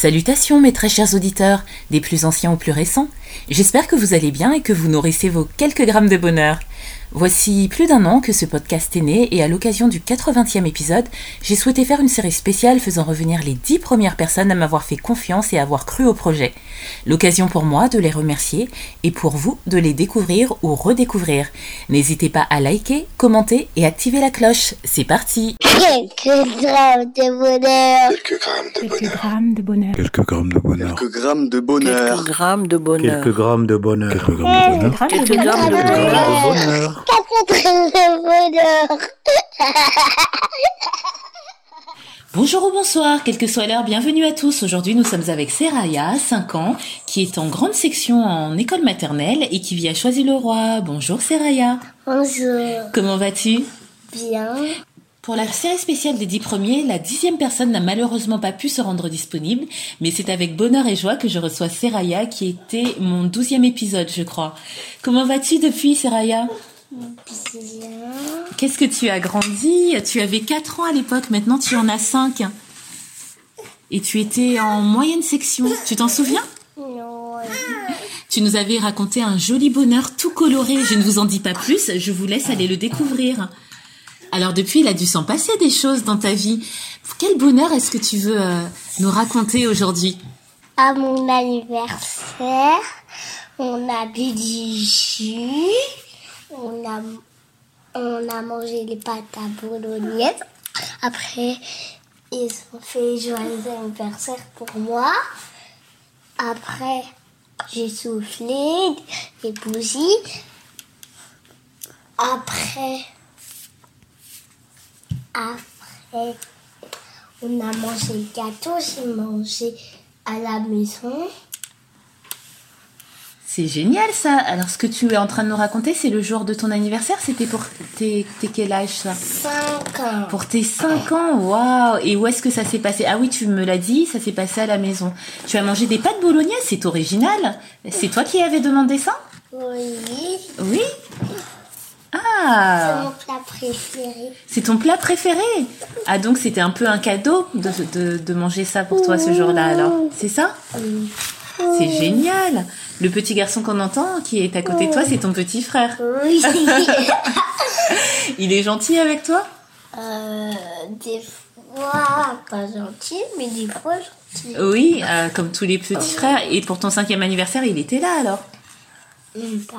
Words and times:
Salutations 0.00 0.62
mes 0.62 0.72
très 0.72 0.88
chers 0.88 1.14
auditeurs, 1.14 1.62
des 1.90 2.00
plus 2.00 2.24
anciens 2.24 2.52
aux 2.52 2.56
plus 2.56 2.72
récents. 2.72 3.08
J'espère 3.50 3.86
que 3.86 3.96
vous 3.96 4.14
allez 4.14 4.30
bien 4.30 4.50
et 4.54 4.62
que 4.62 4.72
vous 4.72 4.88
nourrissez 4.88 5.28
vos 5.28 5.46
quelques 5.58 5.84
grammes 5.84 6.08
de 6.08 6.16
bonheur. 6.16 6.58
Voici 7.12 7.66
plus 7.68 7.88
d'un 7.88 8.04
an 8.04 8.20
que 8.20 8.32
ce 8.32 8.46
podcast 8.46 8.94
est 8.94 9.00
né 9.00 9.34
et 9.34 9.42
à 9.42 9.48
l'occasion 9.48 9.88
du 9.88 9.98
80e 9.98 10.64
épisode, 10.64 11.06
j'ai 11.42 11.56
souhaité 11.56 11.84
faire 11.84 12.00
une 12.00 12.08
série 12.08 12.30
spéciale 12.30 12.78
faisant 12.78 13.02
revenir 13.02 13.40
les 13.42 13.54
10 13.54 13.80
premières 13.80 14.14
personnes 14.14 14.52
à 14.52 14.54
m'avoir 14.54 14.84
fait 14.84 14.96
confiance 14.96 15.52
et 15.52 15.58
avoir 15.58 15.86
cru 15.86 16.06
au 16.06 16.14
projet. 16.14 16.52
L'occasion 17.06 17.48
pour 17.48 17.64
moi 17.64 17.88
de 17.88 17.98
les 17.98 18.10
remercier 18.10 18.68
et 19.02 19.10
pour 19.10 19.32
vous 19.32 19.58
de 19.66 19.78
les 19.78 19.92
découvrir 19.92 20.54
ou 20.62 20.76
redécouvrir. 20.76 21.48
N'hésitez 21.88 22.28
pas 22.28 22.46
à 22.48 22.60
liker, 22.60 23.06
commenter 23.16 23.68
et 23.74 23.86
activer 23.86 24.20
la 24.20 24.30
cloche. 24.30 24.74
C'est 24.84 25.04
parti 25.04 25.56
Quelques 25.60 26.62
grammes 26.62 27.10
de 27.16 27.32
bonheur. 27.32 28.10
Quelques 28.10 29.10
grammes 29.10 29.52
de 29.54 29.62
bonheur. 29.62 29.94
Quelques 29.94 30.22
grammes 30.22 30.38
de 30.54 30.60
bonheur. 30.60 30.94
Quelques 30.94 31.12
grammes 31.12 31.48
de 31.48 31.58
bonheur. 31.60 32.14
Quelques 32.14 32.28
grammes 32.30 32.68
de 32.68 32.78
bonheur. 32.78 33.22
Quelques 33.24 33.36
grammes 33.36 33.66
de 33.66 33.76
bonheur. 33.76 34.12
Quelques 34.12 34.36
grammes 34.36 34.46
de 34.46 34.86
bonheur. 34.86 35.08
Quelques 35.08 35.36
grammes 35.36 35.70
de 35.70 35.76
Quelques 35.80 36.69
bonheur. 36.70 37.04
bonheur. 38.22 38.88
Bonjour 42.32 42.64
ou 42.64 42.70
bonsoir, 42.70 43.24
quelle 43.24 43.38
que 43.38 43.48
soit 43.48 43.66
l'heure, 43.66 43.82
bienvenue 43.82 44.24
à 44.24 44.30
tous. 44.30 44.62
Aujourd'hui, 44.62 44.94
nous 44.94 45.02
sommes 45.02 45.28
avec 45.28 45.50
Seraya, 45.50 46.14
5 46.16 46.54
ans, 46.54 46.76
qui 47.06 47.22
est 47.22 47.38
en 47.38 47.48
grande 47.48 47.74
section 47.74 48.22
en 48.22 48.56
école 48.56 48.82
maternelle 48.82 49.48
et 49.50 49.60
qui 49.60 49.74
vit 49.74 49.88
à 49.88 49.94
Choisy-le-Roi. 49.94 50.80
Bonjour 50.82 51.20
Seraya. 51.20 51.80
Bonjour. 52.06 52.90
Comment 52.92 53.16
vas-tu? 53.16 53.64
Bien. 54.12 54.54
Pour 55.30 55.36
la 55.36 55.46
série 55.46 55.78
spéciale 55.78 56.18
des 56.18 56.26
10 56.26 56.40
premiers, 56.40 56.82
la 56.82 56.98
dixième 56.98 57.38
personne 57.38 57.70
n'a 57.70 57.78
malheureusement 57.78 58.40
pas 58.40 58.50
pu 58.50 58.68
se 58.68 58.80
rendre 58.80 59.08
disponible, 59.08 59.64
mais 60.00 60.10
c'est 60.10 60.28
avec 60.28 60.56
bonheur 60.56 60.88
et 60.88 60.96
joie 60.96 61.14
que 61.14 61.28
je 61.28 61.38
reçois 61.38 61.68
Seraya, 61.68 62.26
qui 62.26 62.48
était 62.48 62.96
mon 62.98 63.22
douzième 63.22 63.62
épisode, 63.62 64.10
je 64.12 64.24
crois. 64.24 64.56
Comment 65.02 65.24
vas-tu 65.24 65.60
depuis, 65.60 65.94
Seraya? 65.94 66.48
Bien. 66.90 67.10
Qu'est-ce 68.56 68.76
que 68.76 68.84
tu 68.84 69.08
as 69.08 69.20
grandi? 69.20 69.94
Tu 70.04 70.20
avais 70.20 70.40
4 70.40 70.80
ans 70.80 70.90
à 70.90 70.92
l'époque, 70.92 71.30
maintenant 71.30 71.60
tu 71.60 71.76
en 71.76 71.88
as 71.88 71.98
5. 71.98 72.42
Et 73.92 74.00
tu 74.00 74.18
étais 74.18 74.58
en 74.58 74.80
moyenne 74.80 75.22
section. 75.22 75.66
Tu 75.86 75.94
t'en 75.94 76.08
souviens? 76.08 76.42
Non. 76.76 77.36
Tu 78.28 78.40
nous 78.40 78.56
avais 78.56 78.78
raconté 78.78 79.22
un 79.22 79.38
joli 79.38 79.70
bonheur 79.70 80.16
tout 80.16 80.30
coloré. 80.30 80.74
Je 80.84 80.96
ne 80.96 81.04
vous 81.04 81.20
en 81.20 81.24
dis 81.24 81.38
pas 81.38 81.54
plus, 81.54 81.92
je 81.96 82.10
vous 82.10 82.26
laisse 82.26 82.50
aller 82.50 82.66
le 82.66 82.76
découvrir. 82.76 83.48
Alors 84.32 84.52
depuis, 84.52 84.80
il 84.80 84.88
a 84.88 84.94
dû 84.94 85.06
s'en 85.06 85.24
passer 85.24 85.56
des 85.58 85.70
choses 85.70 86.04
dans 86.04 86.16
ta 86.16 86.32
vie. 86.32 86.64
Quel 87.18 87.36
bonheur 87.36 87.70
est-ce 87.72 87.90
que 87.90 87.98
tu 87.98 88.16
veux 88.16 88.40
euh, 88.40 88.62
nous 89.00 89.10
raconter 89.10 89.66
aujourd'hui? 89.66 90.16
À 90.76 90.94
mon 90.94 91.28
anniversaire, 91.28 92.80
on 93.58 93.88
a 93.88 94.06
bu 94.06 94.32
du 94.32 94.82
jus. 94.82 95.70
On 96.50 96.82
a, 96.88 98.42
mangé 98.42 98.86
les 98.86 98.96
pâtes 98.96 99.36
à 99.36 99.66
bolognaise. 99.66 100.32
Après, 101.02 101.56
ils 102.32 102.50
ont 102.72 102.80
fait 102.80 103.18
joyeux 103.18 103.60
anniversaire 103.78 104.42
pour 104.56 104.68
moi. 104.76 105.12
Après, 106.38 107.04
j'ai 107.70 107.90
soufflé 107.90 108.96
des 109.42 109.52
bougies. 109.52 110.16
Après, 112.16 113.04
après, 115.40 116.34
on 117.42 117.60
a 117.60 117.72
mangé 117.76 118.12
le 118.14 118.26
gâteau. 118.34 118.72
J'ai 118.78 119.06
mangé 119.12 119.74
à 120.26 120.38
la 120.38 120.60
maison. 120.60 121.28
C'est 123.52 123.66
génial 123.66 124.08
ça. 124.12 124.38
Alors 124.46 124.68
ce 124.68 124.78
que 124.78 124.86
tu 124.86 125.12
es 125.12 125.16
en 125.16 125.26
train 125.26 125.42
de 125.42 125.48
nous 125.48 125.56
raconter, 125.56 125.92
c'est 125.92 126.08
le 126.08 126.22
jour 126.22 126.44
de 126.44 126.54
ton 126.54 126.70
anniversaire. 126.70 127.16
C'était 127.20 127.46
pour 127.46 127.62
tes, 127.96 128.24
tes 128.40 128.46
quel 128.46 128.72
âge 128.72 128.90
ça? 128.90 129.12
5 129.12 129.50
ans. 130.00 130.26
Pour 130.28 130.46
tes 130.46 130.62
5 130.62 131.10
ans, 131.10 131.36
waouh 131.36 131.98
Et 132.04 132.14
où 132.14 132.28
est-ce 132.28 132.42
que 132.42 132.50
ça 132.50 132.64
s'est 132.64 132.78
passé? 132.78 133.06
Ah 133.08 133.18
oui, 133.18 133.28
tu 133.28 133.48
me 133.48 133.64
l'as 133.64 133.78
dit, 133.78 134.06
ça 134.06 134.20
s'est 134.20 134.30
passé 134.30 134.60
à 134.60 134.66
la 134.66 134.78
maison. 134.78 135.12
Tu 135.48 135.56
as 135.56 135.64
mangé 135.64 135.86
des 135.86 135.98
pâtes 135.98 136.20
bolognaises, 136.22 136.62
c'est 136.64 136.86
original. 136.86 137.58
C'est 137.90 138.08
toi 138.08 138.22
qui 138.22 138.40
avais 138.40 138.60
demandé 138.60 138.98
ça? 138.98 139.18
Oui, 139.52 139.96
Oui? 140.60 140.80
C'est 142.12 142.18
Ah 142.18 143.02
mon 143.04 143.10
plat 143.10 143.40
préféré. 143.46 144.32
C'est 144.46 144.62
ton 144.62 144.76
plat 144.76 144.96
préféré? 144.96 145.40
Ah 146.06 146.18
donc 146.18 146.38
c'était 146.38 146.60
un 146.60 146.70
peu 146.70 146.86
un 146.88 146.98
cadeau 146.98 147.46
de, 147.54 147.70
de, 147.92 148.18
de 148.18 148.34
manger 148.34 148.64
ça 148.64 148.84
pour 148.84 149.02
toi 149.02 149.18
ce 149.18 149.32
jour-là 149.32 149.66
alors 149.66 149.92
C'est 150.16 150.28
ça? 150.28 150.54
C'est 151.78 151.88
génial 151.90 152.64
Le 153.00 153.10
petit 153.10 153.34
garçon 153.34 153.62
qu'on 153.62 153.80
entend 153.80 154.20
qui 154.24 154.42
est 154.42 154.56
à 154.56 154.62
côté 154.62 154.86
de 154.86 154.92
toi, 154.92 155.02
c'est 155.06 155.18
ton 155.18 155.32
petit 155.32 155.62
frère. 155.62 155.96
Oui. 156.24 156.42
Il 158.38 158.52
est 158.52 158.62
gentil 158.62 158.98
avec 158.98 159.22
toi? 159.22 159.46
Euh, 159.98 160.50
des 161.04 161.20
fois, 161.74 162.38
pas 162.48 162.66
gentil, 162.66 163.20
mais 163.36 163.48
des 163.48 163.66
fois 163.66 163.94
gentil. 163.96 164.56
Oui, 164.60 165.02
euh, 165.04 165.28
comme 165.30 165.50
tous 165.52 165.64
les 165.64 165.78
petits 165.78 166.14
frères. 166.14 166.40
Et 166.50 166.60
pour 166.62 166.78
ton 166.78 166.88
cinquième 166.90 167.22
anniversaire, 167.22 167.64
il 167.64 167.76
était 167.78 167.98
là 167.98 168.20
alors? 168.20 168.42
Bah, 169.34 169.78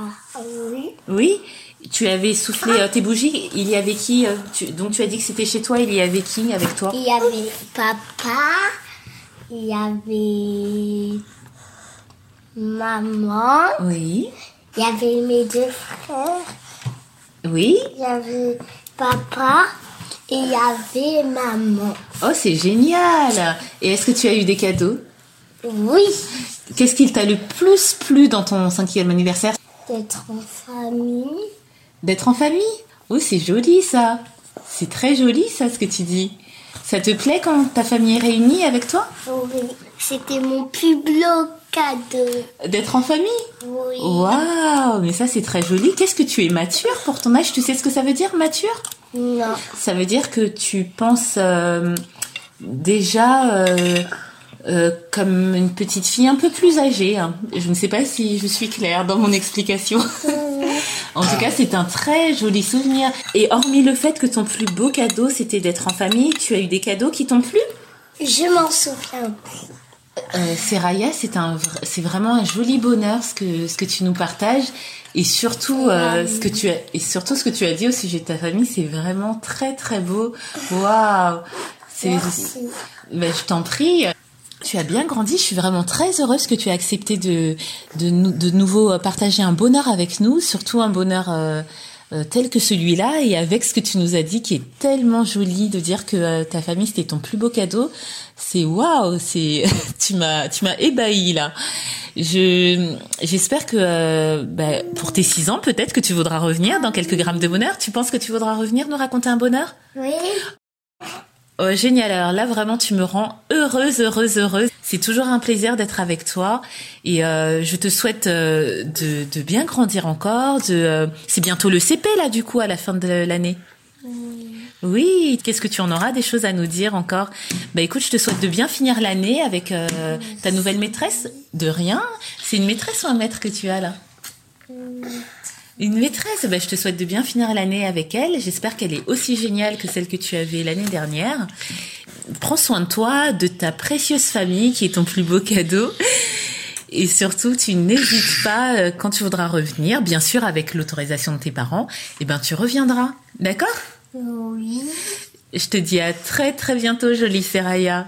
oui. 0.72 0.92
Oui 1.08 1.42
Tu 1.90 2.08
avais 2.08 2.34
soufflé 2.34 2.74
euh, 2.74 2.88
tes 2.88 3.02
bougies. 3.02 3.50
Il 3.56 3.68
y 3.70 3.76
avait 3.76 3.96
qui 3.96 4.26
euh, 4.28 4.36
tu- 4.54 4.68
Donc 4.72 4.92
tu 4.92 5.02
as 5.02 5.08
dit 5.08 5.18
que 5.18 5.24
c'était 5.24 5.46
chez 5.46 5.62
toi. 5.62 5.80
Il 5.80 5.94
y 5.94 6.00
avait 6.02 6.22
qui 6.22 6.54
avec 6.54 6.76
toi? 6.76 6.92
Il 6.94 7.02
y 7.04 7.12
avait 7.12 7.50
papa, 7.74 8.40
il 9.50 9.66
y 9.66 9.74
avait 9.74 11.20
maman, 12.56 13.62
Oui. 13.82 14.30
il 14.78 14.84
y 14.84 14.86
avait 14.86 15.22
mes 15.22 15.46
deux 15.46 15.70
frères, 15.70 16.38
Oui. 17.46 17.78
il 17.96 18.02
y 18.02 18.06
avait 18.06 18.58
papa 18.98 19.66
et 20.30 20.36
il 20.36 20.50
y 20.50 20.56
avait 20.56 21.24
maman. 21.24 21.94
Oh, 22.24 22.28
c'est 22.34 22.56
génial 22.56 23.58
Et 23.82 23.94
est-ce 23.94 24.06
que 24.06 24.12
tu 24.12 24.28
as 24.28 24.36
eu 24.36 24.44
des 24.44 24.56
cadeaux? 24.58 24.98
Oui, 25.64 26.04
Qu'est-ce 26.76 26.96
qu'il 26.96 27.12
t'a 27.12 27.26
le 27.26 27.36
plus 27.58 27.94
plu 28.00 28.30
dans 28.30 28.44
ton 28.44 28.70
cinquième 28.70 29.10
anniversaire? 29.12 29.56
D'être 29.90 30.24
en 30.30 30.40
famille. 30.40 31.26
D'être 32.04 32.28
en 32.28 32.34
famille 32.34 32.62
Oh, 33.10 33.20
c'est 33.20 33.40
joli 33.40 33.82
ça 33.82 34.20
C'est 34.68 34.90
très 34.90 35.16
joli 35.16 35.48
ça 35.50 35.70
ce 35.70 35.78
que 35.78 35.86
tu 35.86 36.04
dis. 36.04 36.32
Ça 36.84 37.00
te 37.00 37.12
plaît 37.12 37.42
quand 37.44 37.66
ta 37.74 37.84
famille 37.84 38.18
est 38.18 38.22
réunie 38.22 38.64
avec 38.64 38.88
toi? 38.88 39.08
Oui, 39.28 39.62
c'était 40.00 40.40
mon 40.40 40.64
plus 40.66 40.96
beau 40.96 41.48
cadeau. 41.72 42.30
D'être 42.68 42.96
en 42.96 43.02
famille? 43.02 43.28
Oui. 43.66 43.98
Waouh 44.02 45.02
Mais 45.02 45.14
ça 45.14 45.28
c'est 45.28 45.42
très 45.42 45.62
joli. 45.62 45.94
Qu'est-ce 45.96 46.16
que 46.16 46.24
tu 46.24 46.46
es 46.46 46.50
mature 46.50 46.96
pour 47.06 47.20
ton 47.20 47.36
âge? 47.36 47.52
Tu 47.54 47.62
sais 47.62 47.74
ce 47.76 47.84
que 47.84 47.90
ça 47.90 48.02
veut 48.02 48.14
dire 48.14 48.34
mature? 48.36 48.82
Non. 49.14 49.44
Ça 49.78 49.94
veut 49.94 50.06
dire 50.06 50.32
que 50.32 50.42
tu 50.48 50.86
penses 50.86 51.36
euh, 51.38 51.94
déjà 52.62 53.54
euh, 53.56 53.98
euh, 54.68 54.92
comme 55.12 55.54
une 55.56 55.70
petite 55.70 56.06
fille 56.06 56.28
un 56.28 56.36
peu 56.36 56.50
plus 56.50 56.80
âgée. 56.80 57.18
hein. 57.18 57.36
Je 57.56 57.68
ne 57.70 57.74
sais 57.74 57.90
pas 57.90 58.06
si 58.06 58.38
je 58.40 58.48
suis 58.48 58.70
claire 58.70 59.06
dans 59.06 59.18
mon 59.18 59.32
explication. 59.34 60.00
En 61.16 61.22
tout 61.22 61.38
cas, 61.40 61.52
c'est 61.52 61.74
un 61.76 61.84
très 61.84 62.34
joli 62.34 62.64
souvenir. 62.64 63.10
Et 63.34 63.48
hormis 63.52 63.84
le 63.84 63.96
fait 63.96 64.18
que 64.20 64.28
ton 64.28 64.44
plus 64.44 64.66
beau 64.66 64.90
cadeau, 64.90 65.30
c'était 65.30 65.60
d'être 65.60 65.88
en 65.88 65.94
famille, 65.94 66.32
tu 66.34 66.56
as 66.56 66.60
eu 66.60 66.68
des 66.68 66.80
cadeaux 66.80 67.12
qui 67.12 67.26
t'ont 67.26 67.42
plu? 67.42 67.60
Je 68.20 68.54
m'en 68.54 68.70
souviens 68.70 69.32
plus. 69.44 69.74
euh, 70.36 70.56
Seraya, 70.56 71.08
c'est 71.14 71.38
un, 71.38 71.58
c'est 71.84 72.02
vraiment 72.02 72.36
un 72.36 72.44
joli 72.46 72.78
bonheur 72.78 73.24
ce 73.24 73.34
que 73.34 73.68
ce 73.68 73.78
que 73.78 73.86
tu 73.86 74.04
nous 74.04 74.14
partages 74.14 74.66
et 75.16 75.24
surtout 75.24 75.90
euh, 75.90 76.28
ce 76.28 76.40
que 76.40 76.50
tu 76.50 76.70
as 76.70 76.76
et 76.94 77.00
surtout 77.00 77.36
ce 77.36 77.44
que 77.44 77.50
tu 77.50 77.66
as 77.66 77.74
dit 77.74 77.88
au 77.88 77.92
sujet 77.92 78.20
de 78.20 78.26
ta 78.26 78.38
famille, 78.38 78.66
c'est 78.66 78.84
vraiment 78.84 79.36
très 79.36 79.76
très 79.76 80.00
beau. 80.00 80.34
Waouh, 80.72 81.40
c'est, 81.94 82.12
ben, 83.12 83.34
je 83.34 83.44
t'en 83.46 83.64
prie. 83.64 84.06
Tu 84.64 84.78
as 84.78 84.84
bien 84.84 85.06
grandi. 85.06 85.38
Je 85.38 85.42
suis 85.42 85.56
vraiment 85.56 85.84
très 85.84 86.22
heureuse 86.22 86.48
que 86.48 86.56
tu 86.56 86.70
aies 86.70 86.74
accepté 86.74 87.18
de 87.18 87.56
de, 88.00 88.10
nou- 88.10 88.32
de 88.32 88.50
nouveau 88.52 88.92
euh, 88.92 89.00
partager 89.00 89.42
un 89.44 89.54
bonheur 89.54 89.88
avec 89.88 90.20
nous, 90.20 90.40
surtout 90.40 90.82
un 90.82 90.90
bonheur. 90.90 91.26
euh, 91.30 91.62
euh, 92.14 92.26
tel 92.26 92.50
que 92.50 92.60
celui-là 92.60 93.22
et 93.22 93.38
avec 93.38 93.64
ce 93.64 93.74
que 93.74 93.80
tu 93.80 93.98
nous 93.98 94.16
as 94.18 94.22
dit 94.22 94.42
qui 94.42 94.56
est 94.56 94.62
tellement 94.80 95.24
joli 95.24 95.70
de 95.70 95.80
dire 95.80 96.06
que 96.06 96.44
ta 96.44 96.62
famille 96.62 96.86
c'était 96.88 97.06
ton 97.06 97.20
plus 97.20 97.38
beau 97.38 97.50
cadeau 97.50 97.90
c'est 98.36 98.66
waouh 98.66 99.18
c'est 99.18 99.64
tu 99.98 100.16
m'as 100.16 100.50
tu 100.50 100.66
m'as 100.66 100.76
ébahi 100.78 101.32
là 101.32 101.54
je 102.18 102.98
j'espère 103.22 103.66
que 103.66 104.44
bah, 104.44 104.84
pour 104.98 105.14
tes 105.14 105.24
six 105.24 105.50
ans 105.50 105.60
peut-être 105.60 105.94
que 105.94 106.02
tu 106.02 106.12
voudras 106.12 106.40
revenir 106.40 106.82
dans 106.82 106.92
quelques 106.92 107.16
grammes 107.16 107.40
de 107.40 107.48
bonheur 107.48 107.78
tu 107.78 107.92
penses 107.92 108.12
que 108.12 108.18
tu 108.18 108.34
voudras 108.34 108.56
revenir 108.56 108.90
nous 108.90 108.98
raconter 108.98 109.30
un 109.30 109.38
bonheur? 109.38 109.74
Oui. 109.96 110.12
Oh, 111.64 111.76
génial. 111.76 112.12
Alors 112.12 112.32
là, 112.32 112.48
vraiment, 112.48 112.76
tu 112.76 112.96
me 112.96 113.04
rends 113.04 113.40
heureuse, 113.52 114.00
heureuse, 114.00 114.40
heureuse. 114.40 114.70
C'est 114.82 114.98
toujours 114.98 115.28
un 115.28 115.38
plaisir 115.38 115.76
d'être 115.76 116.00
avec 116.00 116.26
toi. 116.26 116.64
Et 117.06 117.24
euh, 117.24 117.64
je 117.64 117.76
te 117.76 117.88
souhaite 117.88 118.26
euh, 118.26 118.84
de, 118.84 119.26
de 119.32 119.42
bien 119.44 119.64
grandir 119.66 120.08
encore. 120.08 120.58
De, 120.58 120.74
euh, 120.74 121.08
c'est 121.28 121.42
bientôt 121.42 121.70
le 121.70 121.80
CP, 121.80 122.10
là, 122.18 122.30
du 122.30 122.44
coup, 122.44 122.62
à 122.62 122.68
la 122.68 122.78
fin 122.78 122.96
de 122.96 123.08
l'année. 123.08 123.58
Oui, 124.82 125.40
qu'est-ce 125.44 125.62
que 125.62 125.68
tu 125.68 125.82
en 125.82 125.92
auras 125.92 126.12
des 126.12 126.24
choses 126.24 126.46
à 126.46 126.54
nous 126.54 126.66
dire 126.66 126.96
encore? 126.96 127.30
Bah 127.76 127.84
écoute, 127.84 128.02
je 128.02 128.10
te 128.10 128.18
souhaite 128.18 128.40
de 128.40 128.48
bien 128.48 128.68
finir 128.68 129.00
l'année 129.00 129.44
avec 129.44 129.72
euh, 129.72 130.18
ta 130.42 130.50
nouvelle 130.50 130.80
maîtresse. 130.80 131.30
De 131.54 131.68
rien. 131.68 132.02
C'est 132.42 132.58
une 132.58 132.66
maîtresse 132.66 133.04
ou 133.04 133.08
un 133.08 133.14
maître 133.14 133.40
que 133.40 133.48
tu 133.48 133.70
as 133.70 133.82
là? 133.82 133.94
Une 135.82 136.00
maîtresse. 136.00 136.46
Bah 136.48 136.60
je 136.60 136.68
te 136.68 136.76
souhaite 136.76 136.98
de 136.98 137.06
bien 137.06 137.24
finir 137.24 137.54
l'année 137.56 137.88
avec 137.88 138.14
elle. 138.14 138.40
J'espère 138.40 138.78
qu'elle 138.78 138.94
est 138.94 139.04
aussi 139.08 139.36
géniale 139.36 139.78
que 139.78 139.88
celle 139.88 140.08
que 140.08 140.16
tu 140.16 140.36
avais 140.36 140.64
l'année 140.64 140.86
dernière. 140.86 141.48
Prends 142.40 142.56
soin 142.56 142.82
de 142.82 142.86
toi, 142.86 143.34
de 143.34 143.48
ta 143.48 143.72
précieuse 143.72 144.26
famille 144.26 144.74
qui 144.74 144.86
est 144.86 144.94
ton 144.94 145.04
plus 145.04 145.24
beau 145.24 145.40
cadeau. 145.40 145.92
Et 146.92 147.08
surtout, 147.08 147.56
tu 147.56 147.74
n'hésites 147.74 148.44
pas 148.44 148.76
euh, 148.76 148.92
quand 148.92 149.10
tu 149.10 149.24
voudras 149.24 149.48
revenir, 149.48 150.02
bien 150.02 150.20
sûr 150.20 150.44
avec 150.44 150.74
l'autorisation 150.76 151.32
de 151.32 151.40
tes 151.40 151.52
parents, 151.52 151.88
et 152.20 152.26
ben 152.26 152.38
tu 152.38 152.54
reviendras. 152.54 153.14
D'accord? 153.40 153.70
Oui. 154.14 154.82
Je 155.54 155.68
te 155.68 155.78
dis 155.78 156.00
à 156.00 156.14
très 156.14 156.52
très 156.54 156.76
bientôt, 156.76 157.14
jolie 157.16 157.42
Seraya. 157.42 158.08